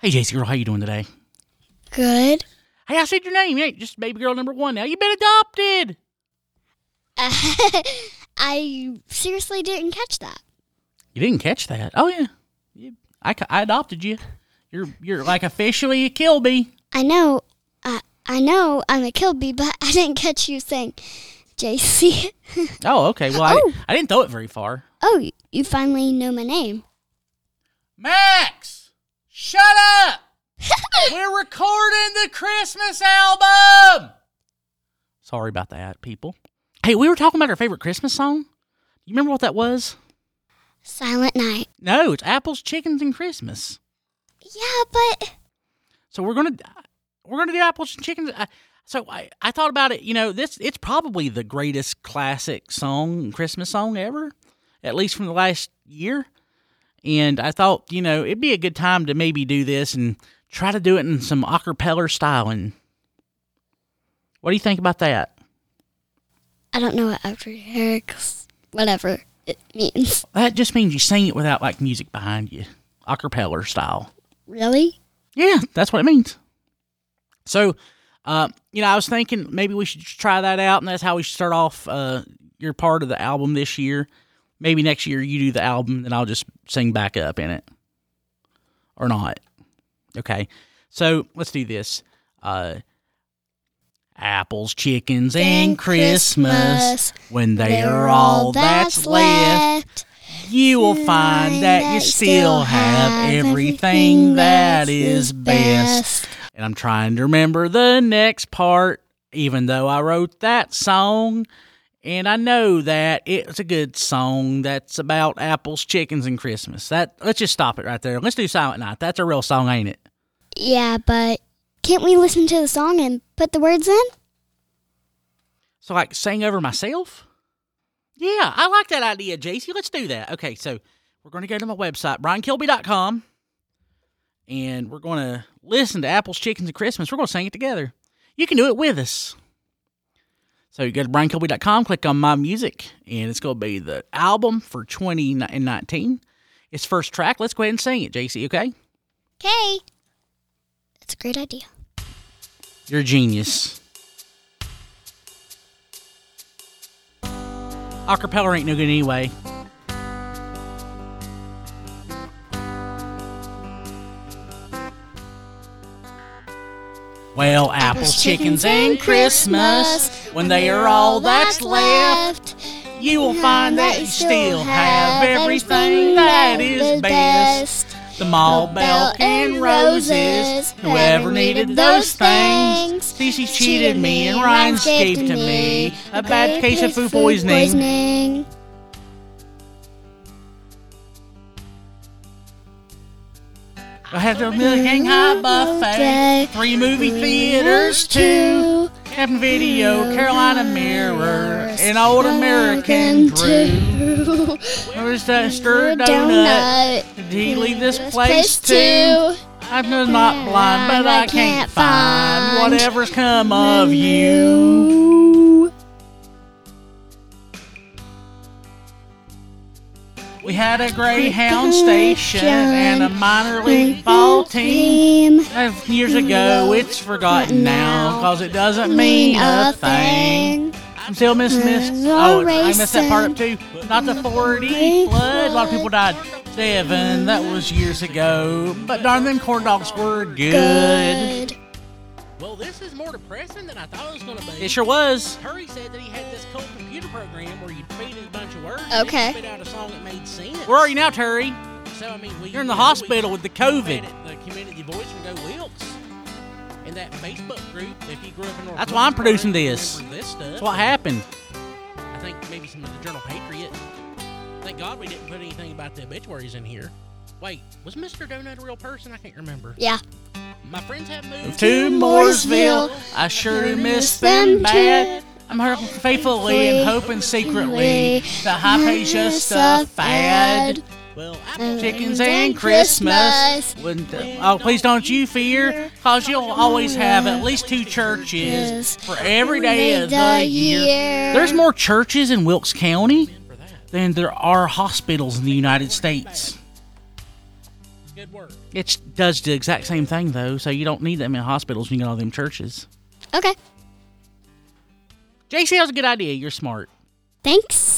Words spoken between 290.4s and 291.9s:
year. There's more